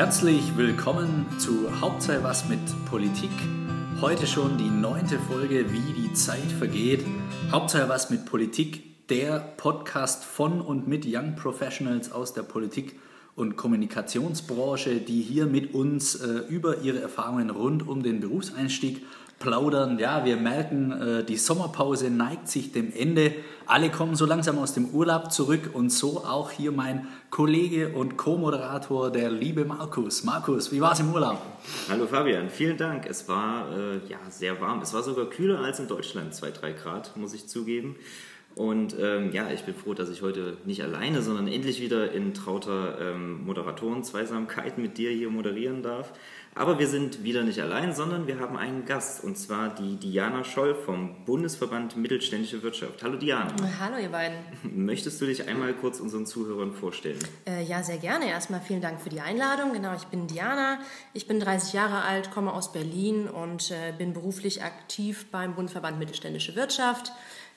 [0.00, 3.28] Herzlich willkommen zu Hauptsache was mit Politik.
[4.00, 7.04] Heute schon die neunte Folge, wie die Zeit vergeht.
[7.52, 12.98] Hauptsache was mit Politik, der Podcast von und mit Young Professionals aus der Politik
[13.36, 19.02] und Kommunikationsbranche, die hier mit uns äh, über ihre Erfahrungen rund um den Berufseinstieg
[19.40, 19.98] plaudern.
[19.98, 23.32] Ja, wir merken, äh, die Sommerpause neigt sich dem Ende.
[23.66, 28.18] Alle kommen so langsam aus dem Urlaub zurück und so auch hier mein Kollege und
[28.18, 30.24] Co-Moderator, der liebe Markus.
[30.24, 31.40] Markus, wie war es im Urlaub?
[31.88, 33.06] Hallo Fabian, vielen Dank.
[33.06, 34.82] Es war äh, ja sehr warm.
[34.82, 37.96] Es war sogar kühler als in Deutschland, 2-3 Grad, muss ich zugeben.
[38.56, 42.34] Und ähm, ja, ich bin froh, dass ich heute nicht alleine, sondern endlich wieder in
[42.34, 46.12] trauter ähm, Moderatoren-Zweisamkeit mit dir hier moderieren darf.
[46.60, 50.44] Aber wir sind wieder nicht allein, sondern wir haben einen Gast und zwar die Diana
[50.44, 53.02] Scholl vom Bundesverband Mittelständische Wirtschaft.
[53.02, 53.54] Hallo Diana.
[53.80, 54.36] Hallo ihr beiden.
[54.62, 57.18] Möchtest du dich einmal kurz unseren Zuhörern vorstellen?
[57.48, 58.28] Äh, ja, sehr gerne.
[58.28, 59.72] Erstmal vielen Dank für die Einladung.
[59.72, 60.80] Genau, ich bin Diana.
[61.14, 65.98] Ich bin 30 Jahre alt, komme aus Berlin und äh, bin beruflich aktiv beim Bundesverband
[65.98, 67.10] Mittelständische Wirtschaft.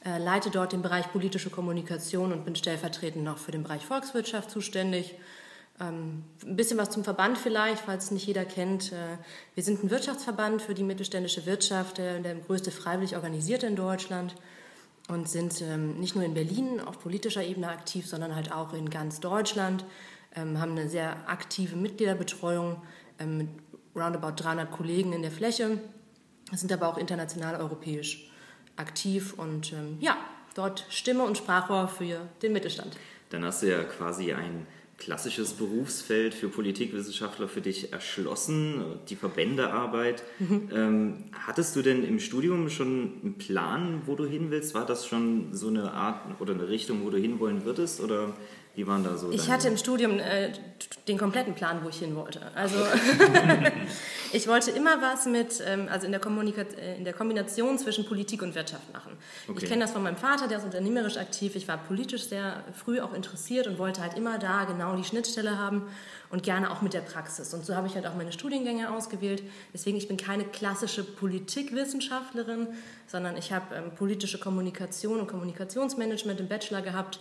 [0.06, 4.50] Äh, leite dort den Bereich politische Kommunikation und bin stellvertretend noch für den Bereich Volkswirtschaft
[4.50, 5.16] zuständig.
[5.80, 8.92] Ähm, ein bisschen was zum Verband vielleicht, falls es nicht jeder kennt.
[8.92, 9.18] Äh,
[9.56, 14.36] wir sind ein Wirtschaftsverband für die mittelständische Wirtschaft, der, der größte freiwillig organisierte in Deutschland
[15.08, 18.90] und sind ähm, nicht nur in Berlin auf politischer Ebene aktiv, sondern halt auch in
[18.90, 19.84] ganz Deutschland,
[20.36, 22.82] ähm, haben eine sehr aktive Mitgliederbetreuung
[23.20, 23.48] ähm, mit
[23.96, 25.80] roundabout 300 Kollegen in der Fläche,
[26.52, 28.30] sind aber auch international europäisch
[28.76, 30.18] aktiv und ähm, ja,
[30.56, 32.98] dort Stimme und Sprachrohr für den Mittelstand.
[33.30, 34.66] Dann hast du ja quasi ein
[34.98, 40.24] klassisches Berufsfeld für Politikwissenschaftler für dich erschlossen, die Verbändearbeit.
[40.40, 40.70] Mhm.
[40.74, 44.74] Ähm, hattest du denn im Studium schon einen Plan, wo du hin willst?
[44.74, 48.02] War das schon so eine Art oder eine Richtung, wo du hinwollen würdest?
[48.02, 48.34] Oder
[48.76, 49.32] wie waren da so?
[49.32, 50.52] Ich hatte im Studium äh,
[51.08, 52.42] den kompletten Plan, wo ich hin wollte.
[52.56, 52.78] Also
[54.34, 58.42] ich wollte immer was mit, ähm, also in der, äh, in der, Kombination zwischen Politik
[58.42, 59.12] und Wirtschaft machen.
[59.48, 59.60] Okay.
[59.62, 61.56] Ich kenne das von meinem Vater, der ist unternehmerisch aktiv.
[61.56, 65.58] Ich war politisch sehr früh auch interessiert und wollte halt immer da genau die Schnittstelle
[65.58, 65.84] haben
[66.30, 67.54] und gerne auch mit der Praxis.
[67.54, 69.44] Und so habe ich halt auch meine Studiengänge ausgewählt.
[69.74, 72.68] Deswegen, ich bin keine klassische Politikwissenschaftlerin,
[73.08, 77.20] sondern ich habe ähm, politische Kommunikation und Kommunikationsmanagement im Bachelor gehabt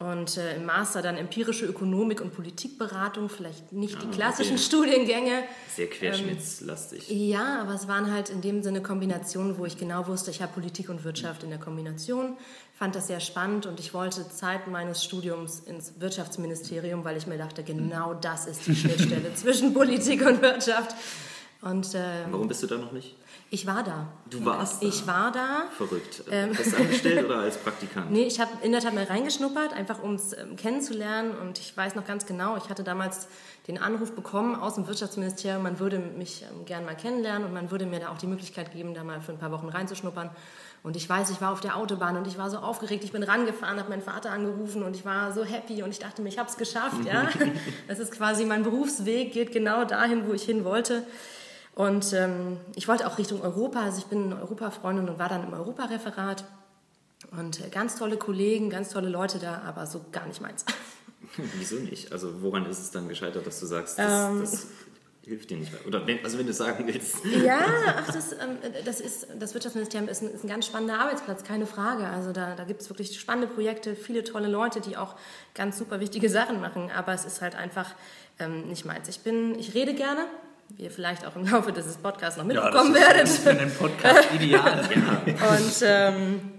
[0.00, 4.62] und äh, im Master dann empirische Ökonomik und Politikberatung, vielleicht nicht ah, die klassischen okay.
[4.62, 5.42] Studiengänge.
[5.76, 7.10] Sehr querschnittslastig.
[7.10, 10.40] Ähm, ja, aber es waren halt in dem Sinne Kombinationen, wo ich genau wusste, ich
[10.40, 12.38] habe Politik und Wirtschaft in der Kombination.
[12.78, 17.36] Fand das sehr spannend und ich wollte Zeit meines Studiums ins Wirtschaftsministerium, weil ich mir
[17.36, 20.96] dachte, genau das ist die Schnittstelle zwischen Politik und Wirtschaft.
[21.60, 23.16] Und, äh, Warum bist du da noch nicht?
[23.52, 24.06] Ich war da.
[24.30, 24.86] Du warst da?
[24.86, 25.64] Ich war da.
[25.76, 26.22] Verrückt.
[26.30, 26.56] Ähm.
[26.78, 28.12] angestellt oder als Praktikant?
[28.12, 31.36] Nee, ich habe in der Tat mal reingeschnuppert, einfach um es ähm, kennenzulernen.
[31.36, 33.26] Und ich weiß noch ganz genau, ich hatte damals
[33.66, 37.72] den Anruf bekommen aus dem Wirtschaftsministerium, man würde mich ähm, gern mal kennenlernen und man
[37.72, 40.30] würde mir da auch die Möglichkeit geben, da mal für ein paar Wochen reinzuschnuppern.
[40.84, 43.02] Und ich weiß, ich war auf der Autobahn und ich war so aufgeregt.
[43.02, 46.22] Ich bin rangefahren, habe meinen Vater angerufen und ich war so happy und ich dachte
[46.22, 47.04] mir, ich habe es geschafft.
[47.04, 47.28] Ja?
[47.88, 51.02] Das ist quasi mein Berufsweg, geht genau dahin, wo ich hin wollte.
[51.74, 55.52] Und ähm, ich wollte auch Richtung Europa, also ich bin Europafreundin und war dann im
[55.52, 56.44] Europareferat.
[57.32, 60.64] Und äh, ganz tolle Kollegen, ganz tolle Leute da, aber so gar nicht meins.
[61.58, 62.12] Wieso nicht?
[62.12, 64.66] Also woran ist es dann gescheitert, dass du sagst, das, ähm, das
[65.24, 65.86] hilft dir nicht mehr?
[65.86, 67.24] Oder wenn, also wenn du sagen willst.
[67.44, 71.44] Ja, ach, das, ähm, das, ist, das Wirtschaftsministerium ist ein, ist ein, ganz spannender Arbeitsplatz,
[71.44, 72.06] keine Frage.
[72.08, 75.14] Also da, da gibt es wirklich spannende Projekte, viele tolle Leute, die auch
[75.54, 76.90] ganz super wichtige Sachen machen.
[76.90, 77.94] Aber es ist halt einfach
[78.38, 79.08] ähm, nicht meins.
[79.08, 80.26] Ich bin, ich rede gerne,
[80.80, 83.28] wie ihr vielleicht auch im Laufe dieses Podcasts noch mitbekommen ja, werdet.
[83.28, 84.88] Für einen Podcast ideal.
[84.94, 85.48] ja.
[85.50, 86.52] Und ähm,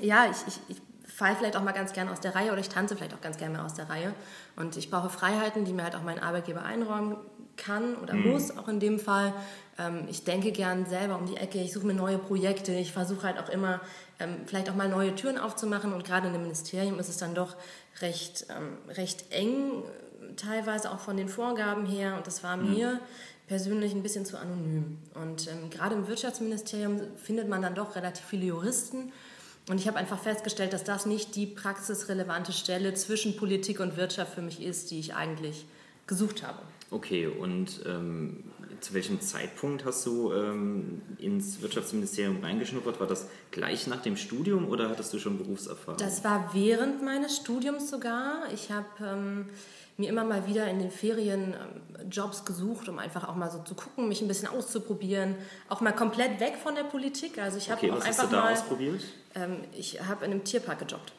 [0.00, 2.68] ja, ich, ich, ich falle vielleicht auch mal ganz gerne aus der Reihe oder ich
[2.68, 4.12] tanze vielleicht auch ganz gerne mal aus der Reihe.
[4.56, 7.16] Und ich brauche Freiheiten, die mir halt auch mein Arbeitgeber einräumen
[7.56, 8.32] kann oder mhm.
[8.32, 9.32] muss, auch in dem Fall.
[9.78, 13.26] Ähm, ich denke gern selber um die Ecke, ich suche mir neue Projekte, ich versuche
[13.26, 13.80] halt auch immer
[14.20, 17.34] ähm, vielleicht auch mal neue Türen aufzumachen und gerade in dem Ministerium ist es dann
[17.34, 17.56] doch
[18.00, 19.84] recht, ähm, recht eng
[20.36, 22.74] teilweise auch von den Vorgaben her und das war mhm.
[22.74, 23.00] mir
[23.48, 24.98] persönlich ein bisschen zu anonym.
[25.14, 29.12] Und ähm, gerade im Wirtschaftsministerium findet man dann doch relativ viele Juristen.
[29.68, 34.34] Und ich habe einfach festgestellt, dass das nicht die praxisrelevante Stelle zwischen Politik und Wirtschaft
[34.34, 35.66] für mich ist, die ich eigentlich
[36.06, 36.60] gesucht habe.
[36.90, 38.44] Okay, und ähm,
[38.80, 42.98] zu welchem Zeitpunkt hast du ähm, ins Wirtschaftsministerium reingeschnuppert?
[43.00, 45.98] War das gleich nach dem Studium oder hattest du schon Berufserfahrung?
[45.98, 48.44] Das war während meines Studiums sogar.
[48.54, 49.46] Ich habe ähm,
[49.98, 53.62] mir immer mal wieder in den Ferien ähm, Jobs gesucht, um einfach auch mal so
[53.62, 55.34] zu gucken, mich ein bisschen auszuprobieren,
[55.68, 57.38] auch mal komplett weg von der Politik.
[57.38, 59.04] Also ich habe okay, was einfach hast du da mal, ausprobiert?
[59.34, 61.12] Ähm, ich habe in einem Tierpark gejobbt.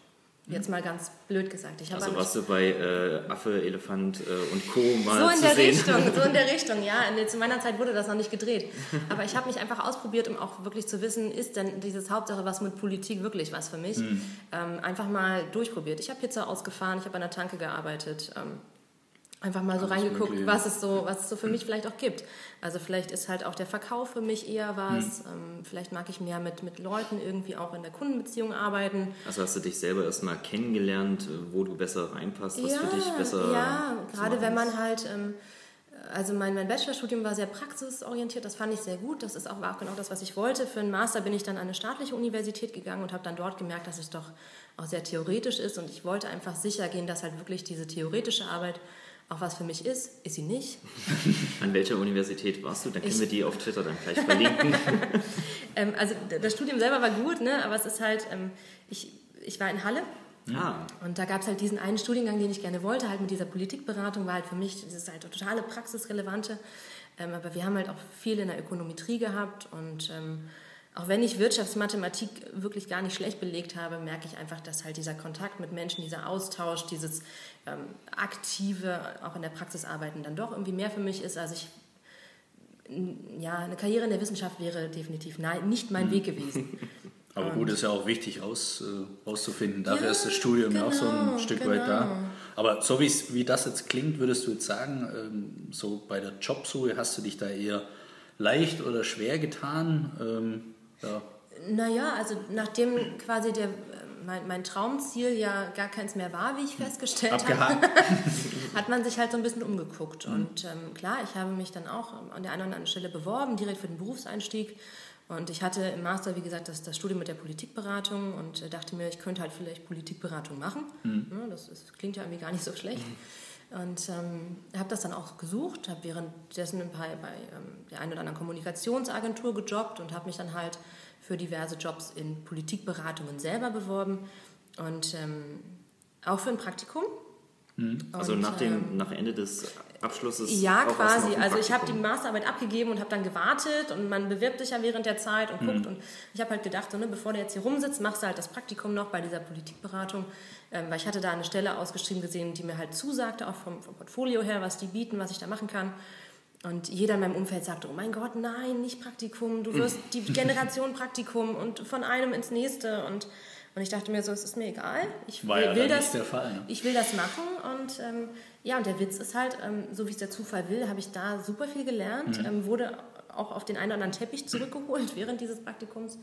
[0.50, 1.80] Jetzt mal ganz blöd gesagt.
[1.82, 4.80] Ich also warst du bei äh, Affe, Elefant äh, und Co.
[5.06, 5.70] mal so in zu der sehen.
[5.70, 7.04] Richtung, so in der Richtung, ja.
[7.28, 8.72] Zu meiner Zeit wurde das noch nicht gedreht.
[9.10, 12.46] Aber ich habe mich einfach ausprobiert, um auch wirklich zu wissen, ist denn dieses Hauptsache
[12.46, 13.98] was mit Politik wirklich was für mich?
[13.98, 14.22] Mhm.
[14.52, 16.00] Ähm, einfach mal durchprobiert.
[16.00, 18.32] Ich habe Pizza ausgefahren, ich habe an der Tanke gearbeitet.
[18.36, 18.60] Ähm,
[19.42, 20.48] einfach mal so Alles reingeguckt, mögliche.
[20.48, 22.24] was es so, was es so für mich vielleicht auch gibt.
[22.62, 25.20] Also vielleicht ist halt auch der Verkauf für mich eher was.
[25.20, 25.26] Hm.
[25.32, 29.14] Ähm, vielleicht mag ich mehr mit, mit Leuten irgendwie auch in der Kundenbeziehung arbeiten.
[29.26, 33.06] Also hast du dich selber erstmal kennengelernt, wo du besser reinpasst, was ja, für dich
[33.12, 35.36] besser Ja, gerade wenn man halt, ähm,
[36.14, 39.24] also mein, mein Bachelorstudium war sehr praxisorientiert, das fand ich sehr gut.
[39.24, 40.68] Das ist auch, war auch genau das, was ich wollte.
[40.68, 43.58] Für einen Master bin ich dann an eine staatliche Universität gegangen und habe dann dort
[43.58, 44.26] gemerkt, dass es doch
[44.76, 48.46] auch sehr theoretisch ist und ich wollte einfach sicher gehen, dass halt wirklich diese theoretische
[48.46, 48.82] Arbeit
[49.30, 50.80] auch was für mich ist, ist sie nicht.
[51.62, 52.90] An welcher Universität warst du?
[52.90, 54.74] Dann können ich, wir die auf Twitter dann gleich verlinken.
[55.76, 57.64] ähm, also das Studium selber war gut, ne?
[57.64, 58.52] aber es ist halt, ähm,
[58.90, 59.12] ich,
[59.46, 60.04] ich war in Halle
[60.56, 60.88] Ah.
[61.04, 63.46] Und da gab es halt diesen einen Studiengang, den ich gerne wollte, halt mit dieser
[63.46, 66.60] Politikberatung, war halt für mich, das ist halt totale praxisrelevante.
[67.18, 70.50] Ähm, aber wir haben halt auch viel in der Ökonometrie gehabt und ähm,
[70.96, 74.98] auch wenn ich Wirtschaftsmathematik wirklich gar nicht schlecht belegt habe, merke ich einfach, dass halt
[74.98, 77.22] dieser Kontakt mit Menschen, dieser Austausch, dieses
[77.66, 81.52] ähm, aktive, auch in der Praxis arbeiten, dann doch irgendwie mehr für mich ist, als
[81.52, 81.68] ich
[83.40, 86.12] ja, eine Karriere in der Wissenschaft wäre definitiv nein, nicht mein mhm.
[86.12, 86.80] Weg gewesen.
[87.36, 89.84] Aber gut, ist ja auch wichtig aus, äh, auszufinden.
[89.84, 91.72] Dafür ja, ist das Studium genau, ja auch so ein genau, Stück genau.
[91.72, 92.18] weit da.
[92.56, 96.98] Aber so wie das jetzt klingt, würdest du jetzt sagen, ähm, so bei der Jobsuche
[96.98, 97.84] hast du dich da eher
[98.40, 100.12] leicht oder schwer getan?
[100.20, 101.22] Ähm, ja.
[101.68, 103.68] Naja, also nachdem quasi der,
[104.26, 107.84] mein, mein, Traumziel ja gar keins mehr war, wie ich festgestellt Abgehakt.
[107.84, 107.96] habe,
[108.76, 110.28] hat man sich halt so ein bisschen umgeguckt.
[110.28, 110.34] Mhm.
[110.34, 113.58] Und ähm, klar, ich habe mich dann auch an der einen oder anderen Stelle beworben,
[113.58, 114.78] direkt für den Berufseinstieg.
[115.28, 118.70] Und ich hatte im Master, wie gesagt, das, das Studium mit der Politikberatung und äh,
[118.70, 120.86] dachte mir, ich könnte halt vielleicht Politikberatung machen.
[121.04, 121.28] Mhm.
[121.32, 123.06] Ja, das, ist, klingt ja irgendwie gar nicht so schlecht.
[123.08, 123.16] Mhm.
[123.72, 128.22] Und ähm, habe das dann auch gesucht, habe währenddessen bei, bei ähm, der einen oder
[128.22, 130.80] anderen Kommunikationsagentur gejobbt und habe mich dann halt
[131.22, 134.28] für diverse Jobs in Politikberatungen selber beworben
[134.80, 135.60] und ähm,
[136.26, 137.04] auch für ein Praktikum.
[137.80, 137.98] Mhm.
[138.12, 140.62] Also und, nach, dem, ähm, nach Ende des Abschlusses?
[140.62, 141.36] Ja, quasi.
[141.36, 144.82] Also ich habe die Masterarbeit abgegeben und habe dann gewartet und man bewirbt sich ja
[144.82, 145.82] während der Zeit und guckt.
[145.82, 145.88] Mhm.
[145.88, 145.98] Und
[146.34, 148.50] ich habe halt gedacht, so, ne, bevor du jetzt hier rumsitzt, machst du halt das
[148.50, 150.26] Praktikum noch bei dieser Politikberatung.
[150.72, 153.82] Ähm, weil ich hatte da eine Stelle ausgeschrieben gesehen, die mir halt zusagte, auch vom,
[153.82, 155.94] vom Portfolio her, was die bieten, was ich da machen kann.
[156.64, 160.22] Und jeder in meinem Umfeld sagte, oh mein Gott, nein, nicht Praktikum, du wirst die
[160.22, 163.06] Generation Praktikum und von einem ins nächste.
[163.06, 163.28] Und,
[163.80, 165.08] und ich dachte mir so, es ist mir egal.
[165.26, 166.64] Ich War will, ja will das, Fall, ne?
[166.68, 167.44] ich will das machen.
[167.64, 168.28] Und ähm,
[168.62, 171.14] ja, und der Witz ist halt, ähm, so wie es der Zufall will, habe ich
[171.14, 172.46] da super viel gelernt, mhm.
[172.46, 172.98] ähm, wurde
[173.34, 176.18] auch auf den einen oder anderen Teppich zurückgeholt während dieses Praktikums.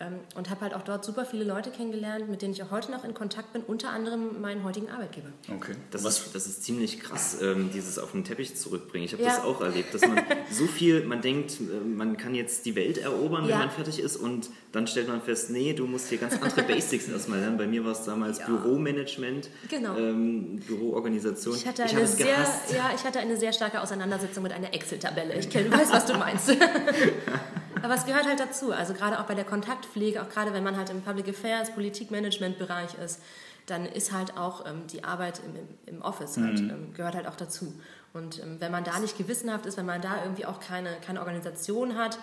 [0.00, 2.90] Ähm, und habe halt auch dort super viele Leute kennengelernt, mit denen ich auch heute
[2.90, 5.28] noch in Kontakt bin, unter anderem meinen heutigen Arbeitgeber.
[5.48, 5.76] Okay.
[5.92, 9.04] Das, ist, das ist ziemlich krass, ähm, dieses auf den Teppich zurückbringen.
[9.04, 9.28] Ich habe ja.
[9.28, 10.20] das auch erlebt, dass man
[10.50, 13.50] so viel, man denkt, äh, man kann jetzt die Welt erobern, ja.
[13.50, 16.62] wenn man fertig ist und dann stellt man fest, nee, du musst hier ganz andere
[16.66, 17.56] Basics erstmal lernen.
[17.56, 18.46] Bei mir war es damals ja.
[18.46, 19.96] Büromanagement, genau.
[19.96, 21.54] ähm, Büroorganisation.
[21.54, 25.34] Ich hatte, eine ich sehr, ja, ich hatte eine sehr starke Auseinandersetzung mit einer Excel-Tabelle.
[25.38, 26.50] Ich weiß, was du meinst.
[27.84, 28.72] Aber es gehört halt dazu.
[28.72, 32.94] Also gerade auch bei der Kontaktpflege, auch gerade wenn man halt im Public Affairs, Politikmanagement-Bereich
[32.94, 33.20] ist,
[33.66, 36.70] dann ist halt auch ähm, die Arbeit im, im Office halt, mhm.
[36.70, 37.78] ähm, gehört halt auch dazu.
[38.14, 41.20] Und ähm, wenn man da nicht gewissenhaft ist, wenn man da irgendwie auch keine, keine
[41.20, 42.18] Organisation hat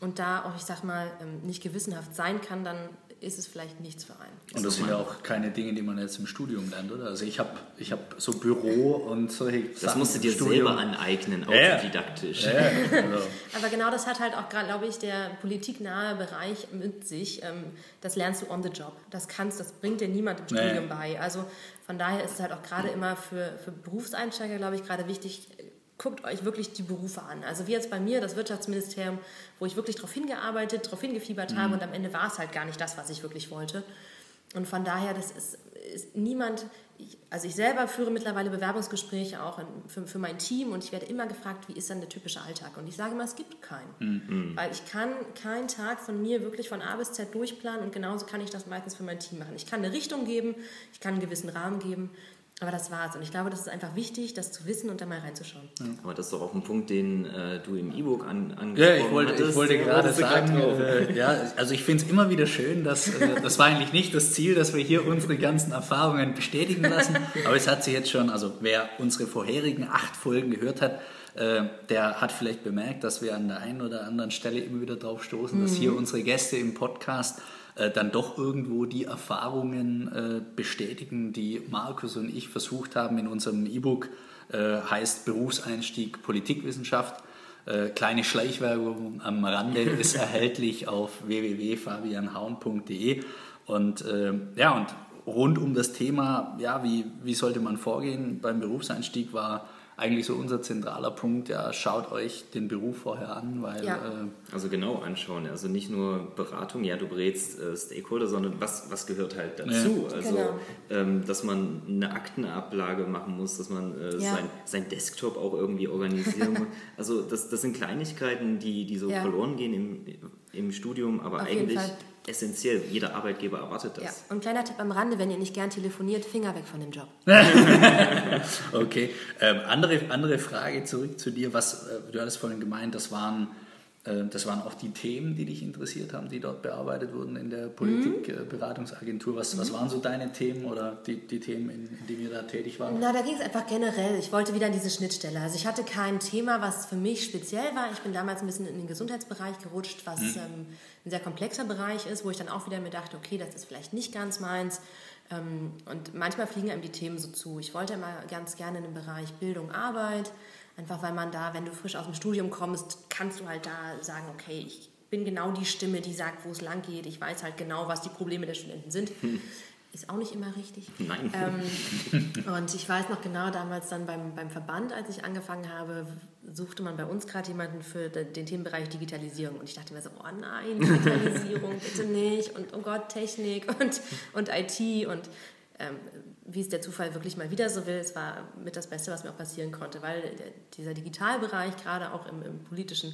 [0.00, 2.76] und da auch, ich sag mal, ähm, nicht gewissenhaft sein kann, dann
[3.20, 4.36] ist es vielleicht nichts für einen.
[4.54, 7.06] Und das sind ja auch keine Dinge, die man jetzt im Studium lernt, oder?
[7.06, 10.66] Also ich habe ich hab so Büro und solche Das Sachen musst du dir Studium.
[10.66, 12.44] selber aneignen, autodidaktisch.
[12.44, 13.26] Ja, ja, also.
[13.56, 17.42] Aber genau das hat halt auch, glaube ich, der politiknahe Bereich mit sich.
[17.42, 17.64] Ähm,
[18.02, 18.92] das lernst du on the job.
[19.10, 20.94] Das kannst, das bringt dir niemand im Studium nee.
[20.94, 21.20] bei.
[21.20, 21.44] Also
[21.86, 25.48] von daher ist es halt auch gerade immer für, für Berufseinsteiger, glaube ich, gerade wichtig,
[25.98, 27.42] guckt euch wirklich die Berufe an.
[27.44, 29.18] Also wie jetzt bei mir, das Wirtschaftsministerium,
[29.58, 31.58] wo ich wirklich darauf hingearbeitet, darauf hingefiebert mhm.
[31.58, 33.82] habe und am Ende war es halt gar nicht das, was ich wirklich wollte.
[34.54, 35.58] Und von daher, das ist,
[35.92, 36.66] ist niemand,
[36.98, 40.92] ich, also ich selber führe mittlerweile Bewerbungsgespräche auch in, für, für, mein Team und ich
[40.92, 42.76] werde immer gefragt, wie ist dann der typische Alltag?
[42.76, 43.94] Und ich sage immer, es gibt keinen.
[43.98, 44.56] Mhm.
[44.56, 48.24] Weil ich kann keinen Tag von mir wirklich von A bis Z durchplanen und genauso
[48.24, 49.54] kann ich das meistens für mein Team machen.
[49.56, 50.54] Ich kann eine Richtung geben,
[50.92, 52.10] ich kann einen gewissen Rahmen geben,
[52.60, 53.14] aber das war's.
[53.14, 55.68] Und ich glaube, das ist einfach wichtig, das zu wissen und da mal reinzuschauen.
[55.78, 55.86] Ja.
[56.02, 58.94] Aber das ist doch auch ein Punkt, den äh, du im E-Book an, angesprochen Ja,
[58.96, 59.50] ich wollte, hattest.
[59.50, 63.42] ich wollte gerade sagen, äh, ja, also ich finde es immer wieder schön, dass, äh,
[63.42, 67.16] das war eigentlich nicht das Ziel, dass wir hier unsere ganzen Erfahrungen bestätigen lassen.
[67.44, 71.00] Aber es hat sich jetzt schon, also wer unsere vorherigen acht Folgen gehört hat,
[71.34, 74.96] äh, der hat vielleicht bemerkt, dass wir an der einen oder anderen Stelle immer wieder
[74.96, 75.62] drauf stoßen, mhm.
[75.62, 77.42] dass hier unsere Gäste im Podcast
[77.76, 83.28] äh, dann doch irgendwo die Erfahrungen äh, bestätigen, die Markus und ich versucht haben in
[83.28, 84.08] unserem E-Book,
[84.52, 87.22] äh, heißt Berufseinstieg Politikwissenschaft.
[87.66, 93.22] Äh, kleine Schleichwerbung am Rande ist erhältlich auf www.fabianhaun.de
[93.66, 94.86] und äh, ja und
[95.26, 100.34] rund um das Thema, ja, wie, wie sollte man vorgehen beim Berufseinstieg war eigentlich so
[100.34, 103.82] unser zentraler Punkt, ja, schaut euch den Beruf vorher an, weil...
[103.82, 103.96] Ja.
[103.96, 108.90] Äh, also genau anschauen, also nicht nur Beratung, ja, du berätst äh, Stakeholder, sondern was,
[108.90, 110.06] was gehört halt dazu?
[110.10, 110.14] Ja.
[110.14, 110.60] Also, genau.
[110.90, 114.34] ähm, dass man eine Aktenablage machen muss, dass man äh, ja.
[114.34, 116.68] sein, sein Desktop auch irgendwie organisieren muss.
[116.98, 120.04] Also das, das sind Kleinigkeiten, die, die so verloren gehen im,
[120.56, 121.80] im Studium, aber Auf eigentlich
[122.26, 122.82] essentiell.
[122.90, 124.04] Jeder Arbeitgeber erwartet das.
[124.04, 124.12] Ja.
[124.30, 127.08] Und kleiner Tipp am Rande, wenn ihr nicht gern telefoniert, Finger weg von dem Job.
[128.72, 129.10] okay.
[129.40, 131.52] Ähm, andere, andere Frage zurück zu dir.
[131.52, 133.48] Was, äh, du hattest vorhin gemeint, das waren
[134.06, 137.66] das waren auch die Themen, die dich interessiert haben, die dort bearbeitet wurden in der
[137.66, 139.32] Politikberatungsagentur.
[139.32, 139.38] Mhm.
[139.38, 142.42] Was, was waren so deine Themen oder die, die Themen, in, in denen ihr da
[142.42, 142.94] tätig wart?
[143.00, 144.16] Na, da ging es einfach generell.
[144.18, 145.40] Ich wollte wieder an diese Schnittstelle.
[145.40, 147.90] Also ich hatte kein Thema, was für mich speziell war.
[147.92, 150.34] Ich bin damals ein bisschen in den Gesundheitsbereich gerutscht, was mhm.
[150.36, 150.66] ähm,
[151.04, 153.64] ein sehr komplexer Bereich ist, wo ich dann auch wieder mir dachte, okay, das ist
[153.64, 154.80] vielleicht nicht ganz meins.
[155.32, 157.58] Ähm, und manchmal fliegen einem die Themen so zu.
[157.58, 160.30] Ich wollte immer ganz gerne in den Bereich Bildung, Arbeit
[160.76, 164.02] Einfach weil man da, wenn du frisch aus dem Studium kommst, kannst du halt da
[164.02, 167.06] sagen, okay, ich bin genau die Stimme, die sagt, wo es lang geht.
[167.06, 169.10] Ich weiß halt genau, was die Probleme der Studenten sind.
[169.20, 169.40] Hm.
[169.92, 170.90] Ist auch nicht immer richtig.
[170.98, 171.32] Nein.
[171.32, 176.06] Ähm, und ich weiß noch genau, damals dann beim, beim Verband, als ich angefangen habe,
[176.52, 179.58] suchte man bei uns gerade jemanden für den Themenbereich Digitalisierung.
[179.58, 182.54] Und ich dachte mir so, oh nein, Digitalisierung, bitte nicht.
[182.54, 184.02] Und oh Gott, Technik und,
[184.34, 185.06] und IT.
[185.06, 185.30] Und
[185.78, 185.96] ähm,
[186.46, 189.24] wie es der Zufall wirklich mal wieder so will, es war mit das Beste, was
[189.24, 193.12] mir auch passieren konnte, weil der, dieser Digitalbereich, gerade auch im, im, politischen,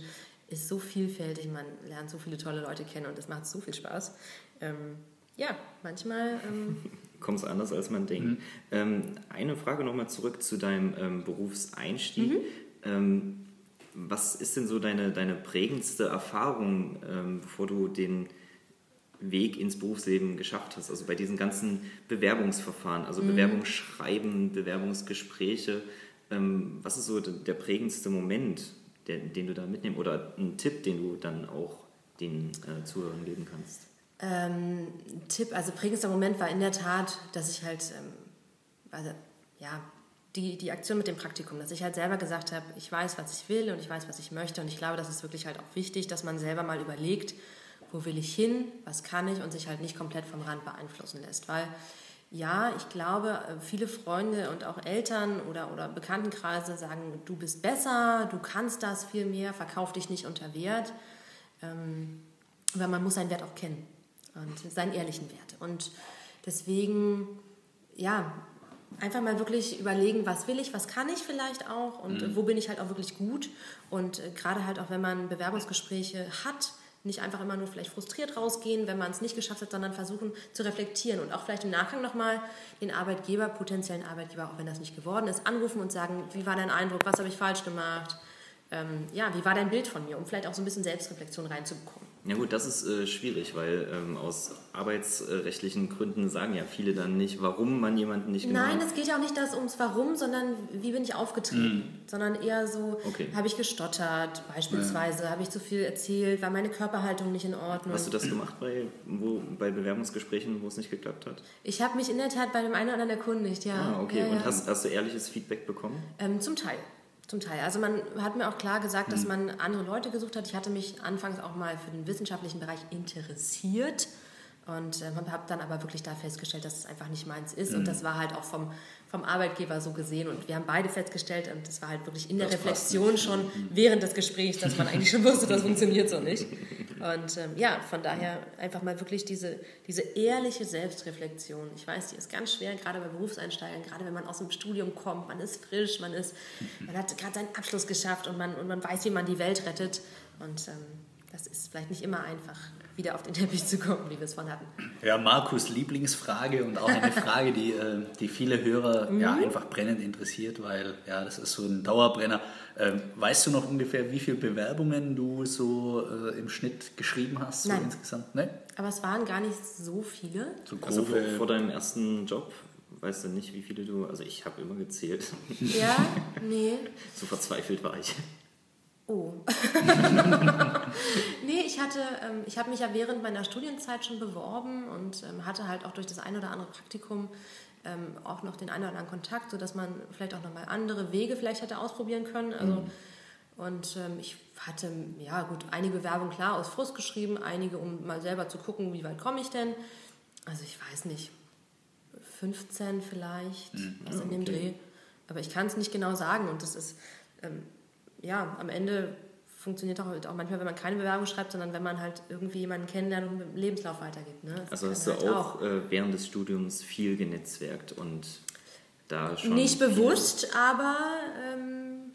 [0.48, 3.72] ist so vielfältig, man lernt so viele tolle Leute kennen und es macht so viel
[3.72, 4.14] Spaß.
[4.60, 4.96] Ähm,
[5.36, 6.40] ja, manchmal...
[6.46, 6.76] Ähm,
[7.20, 8.26] Kommt es anders, als man denkt.
[8.26, 8.38] Mhm.
[8.72, 12.32] Ähm, eine Frage nochmal zurück zu deinem ähm, Berufseinstieg.
[12.32, 12.40] Mhm.
[12.84, 13.46] Ähm,
[13.94, 16.96] was ist denn so deine, deine prägendste Erfahrung,
[17.42, 18.26] bevor du den
[19.30, 20.90] Weg ins Berufsleben geschafft hast.
[20.90, 23.28] Also bei diesen ganzen Bewerbungsverfahren, also mhm.
[23.28, 25.82] Bewerbungsschreiben, Bewerbungsgespräche.
[26.30, 28.72] Ähm, was ist so der prägendste Moment,
[29.06, 31.78] der, den du da mitnehmen oder ein Tipp, den du dann auch
[32.20, 33.82] den äh, Zuhörern geben kannst?
[34.20, 34.88] Ähm,
[35.28, 38.12] Tipp, also prägendster Moment war in der Tat, dass ich halt, ähm,
[38.90, 39.10] also,
[39.58, 39.80] ja,
[40.36, 43.38] die, die Aktion mit dem Praktikum, dass ich halt selber gesagt habe, ich weiß, was
[43.38, 45.58] ich will und ich weiß, was ich möchte und ich glaube, das ist wirklich halt
[45.58, 47.34] auch wichtig, dass man selber mal überlegt,
[47.92, 51.20] wo will ich hin, was kann ich und sich halt nicht komplett vom Rand beeinflussen
[51.22, 51.48] lässt.
[51.48, 51.68] Weil
[52.30, 58.26] ja, ich glaube, viele Freunde und auch Eltern oder, oder Bekanntenkreise sagen, du bist besser,
[58.30, 60.92] du kannst das viel mehr, verkauf dich nicht unter Wert.
[61.62, 62.22] Ähm,
[62.74, 63.86] weil man muss seinen Wert auch kennen
[64.34, 65.56] und seinen ehrlichen Wert.
[65.60, 65.90] Und
[66.46, 67.28] deswegen,
[67.96, 68.32] ja,
[69.00, 72.36] einfach mal wirklich überlegen, was will ich, was kann ich vielleicht auch und mhm.
[72.36, 73.48] wo bin ich halt auch wirklich gut.
[73.90, 76.72] Und äh, gerade halt auch, wenn man Bewerbungsgespräche hat,
[77.04, 80.32] nicht einfach immer nur vielleicht frustriert rausgehen, wenn man es nicht geschafft hat, sondern versuchen
[80.52, 82.40] zu reflektieren und auch vielleicht im Nachgang nochmal
[82.80, 86.56] den Arbeitgeber, potenziellen Arbeitgeber, auch wenn das nicht geworden ist, anrufen und sagen, wie war
[86.56, 88.16] dein Eindruck, was habe ich falsch gemacht,
[88.70, 91.46] ähm, ja, wie war dein Bild von mir, um vielleicht auch so ein bisschen Selbstreflexion
[91.46, 92.11] reinzubekommen.
[92.24, 97.16] Ja gut, das ist äh, schwierig, weil ähm, aus arbeitsrechtlichen Gründen sagen ja viele dann
[97.16, 98.60] nicht, warum man jemanden nicht genau...
[98.60, 101.82] Nein, es geht ja auch nicht das ums Warum, sondern wie bin ich aufgetreten, mhm.
[102.06, 103.26] sondern eher so, okay.
[103.34, 105.30] habe ich gestottert beispielsweise, ja.
[105.30, 107.92] habe ich zu viel erzählt, war meine Körperhaltung nicht in Ordnung.
[107.92, 111.42] Hast du das gemacht bei, wo, bei Bewerbungsgesprächen, wo es nicht geklappt hat?
[111.64, 113.96] Ich habe mich in der Tat bei dem einen oder anderen erkundigt, ja.
[113.96, 114.20] Ah, okay.
[114.20, 114.44] Ja, Und ja.
[114.44, 116.00] Hast, hast du ehrliches Feedback bekommen?
[116.20, 116.78] Ähm, zum Teil.
[117.32, 117.60] Zum Teil.
[117.60, 119.28] Also man hat mir auch klar gesagt, dass hm.
[119.28, 120.46] man andere Leute gesucht hat.
[120.46, 124.06] Ich hatte mich anfangs auch mal für den wissenschaftlichen Bereich interessiert
[124.66, 127.72] und äh, habe dann aber wirklich da festgestellt, dass es einfach nicht meins ist.
[127.72, 127.78] Mhm.
[127.78, 128.70] Und das war halt auch vom,
[129.10, 130.28] vom Arbeitgeber so gesehen.
[130.28, 133.44] Und wir haben beide festgestellt, und das war halt wirklich in der das Reflexion schon
[133.44, 133.70] mhm.
[133.70, 136.46] während des Gesprächs, dass man eigentlich schon wusste, das funktioniert so nicht.
[137.02, 141.70] Und ähm, ja, von daher einfach mal wirklich diese, diese ehrliche Selbstreflexion.
[141.74, 144.94] Ich weiß, die ist ganz schwer, gerade bei Berufseinsteigern, gerade wenn man aus dem Studium
[144.94, 146.36] kommt, man ist frisch, man, ist,
[146.78, 149.66] man hat gerade seinen Abschluss geschafft und man, und man weiß, wie man die Welt
[149.66, 150.00] rettet.
[150.38, 150.74] Und ähm,
[151.32, 152.58] das ist vielleicht nicht immer einfach
[152.96, 154.66] wieder auf den Teppich zu kommen, wie wir es von hatten.
[155.02, 159.20] Ja, Markus Lieblingsfrage und auch eine Frage, die, äh, die viele Hörer mhm.
[159.20, 162.40] ja, einfach brennend interessiert, weil ja, das ist so ein Dauerbrenner.
[162.78, 167.66] Ähm, weißt du noch ungefähr, wie viele Bewerbungen du so äh, im Schnitt geschrieben hast?
[167.66, 167.78] Nein.
[167.78, 168.34] So insgesamt?
[168.34, 168.48] Nee?
[168.76, 170.54] Aber es waren gar nicht so viele.
[170.64, 172.52] So also vor, vor deinem ersten Job
[173.00, 174.06] weißt du nicht, wie viele du.
[174.06, 175.26] Also ich habe immer gezählt.
[175.60, 175.96] Ja,
[176.42, 176.78] nee.
[177.14, 178.14] so verzweifelt war ich.
[179.08, 179.32] Oh.
[181.44, 185.44] nee, ich hatte, ähm, ich habe mich ja während meiner Studienzeit schon beworben und ähm,
[185.44, 187.28] hatte halt auch durch das ein oder andere Praktikum
[187.84, 191.36] ähm, auch noch den einen oder anderen Kontakt, sodass man vielleicht auch nochmal andere Wege
[191.36, 192.52] vielleicht hätte ausprobieren können.
[192.52, 192.90] Also, mhm.
[193.56, 198.20] Und ähm, ich hatte, ja gut, einige Bewerbungen klar aus Frust geschrieben, einige, um mal
[198.20, 199.74] selber zu gucken, wie weit komme ich denn.
[200.46, 201.30] Also ich weiß nicht,
[202.38, 204.00] 15 vielleicht, mhm.
[204.04, 204.52] was in dem okay.
[204.52, 204.72] Dreh.
[205.28, 206.98] Aber ich kann es nicht genau sagen und das ist,
[207.42, 207.62] ähm,
[208.22, 209.16] ja, am Ende
[209.62, 212.86] funktioniert auch, auch manchmal, wenn man keine Bewerbung schreibt, sondern wenn man halt irgendwie jemanden
[212.86, 214.42] kennenlernt und dem Lebenslauf weitergibt.
[214.42, 214.54] Ne?
[214.70, 215.62] Also hast du halt auch, auch.
[215.62, 218.26] Äh, während des Studiums viel genetzwerkt und
[219.08, 219.54] da schon...
[219.54, 220.96] Nicht bewusst, aber
[221.52, 222.12] ähm,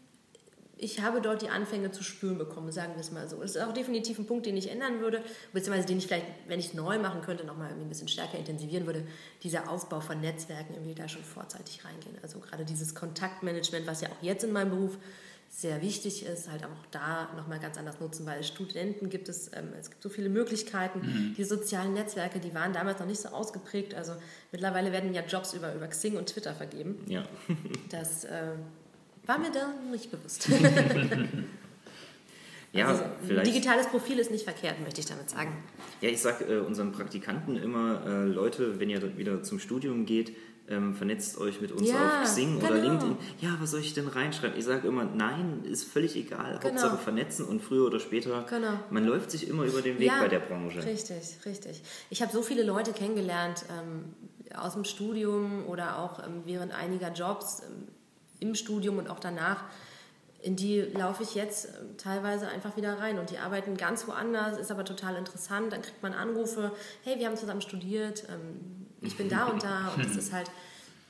[0.76, 3.40] ich habe dort die Anfänge zu spüren bekommen, sagen wir es mal so.
[3.40, 5.22] Das ist auch definitiv ein Punkt, den ich ändern würde,
[5.52, 8.86] beziehungsweise den ich vielleicht, wenn ich es neu machen könnte, nochmal ein bisschen stärker intensivieren
[8.86, 9.06] würde,
[9.42, 12.16] dieser Aufbau von Netzwerken irgendwie da schon vorzeitig reingehen.
[12.22, 14.98] Also gerade dieses Kontaktmanagement, was ja auch jetzt in meinem Beruf
[15.50, 19.68] sehr wichtig ist, halt auch da nochmal ganz anders nutzen, weil Studenten gibt es, ähm,
[19.78, 21.00] es gibt so viele Möglichkeiten.
[21.00, 21.34] Mhm.
[21.36, 23.94] Die sozialen Netzwerke, die waren damals noch nicht so ausgeprägt.
[23.94, 24.12] Also
[24.52, 26.98] mittlerweile werden ja Jobs über, über Xing und Twitter vergeben.
[27.06, 27.24] Ja.
[27.90, 28.52] das äh,
[29.26, 30.48] war mir da nicht bewusst.
[32.72, 33.46] ja, also, vielleicht.
[33.46, 35.56] Digitales Profil ist nicht verkehrt, möchte ich damit sagen.
[36.02, 40.36] Ja, ich sage äh, unseren Praktikanten immer, äh, Leute, wenn ihr wieder zum Studium geht,
[40.70, 42.72] ähm, vernetzt euch mit uns ja, auf Xing genau.
[42.72, 43.16] oder LinkedIn.
[43.40, 44.58] Ja, was soll ich denn reinschreiben?
[44.58, 46.58] Ich sage immer, nein, ist völlig egal.
[46.58, 46.74] Genau.
[46.74, 48.72] Hauptsache vernetzen und früher oder später, genau.
[48.90, 50.84] man läuft sich immer über den Weg ja, bei der Branche.
[50.84, 51.82] Richtig, richtig.
[52.10, 54.04] Ich habe so viele Leute kennengelernt ähm,
[54.56, 57.88] aus dem Studium oder auch ähm, während einiger Jobs ähm,
[58.40, 59.64] im Studium und auch danach.
[60.40, 64.58] In die laufe ich jetzt ähm, teilweise einfach wieder rein und die arbeiten ganz woanders,
[64.58, 65.72] ist aber total interessant.
[65.72, 66.72] Dann kriegt man Anrufe,
[67.02, 70.50] hey, wir haben zusammen studiert, ähm, ich bin da und da und das ist halt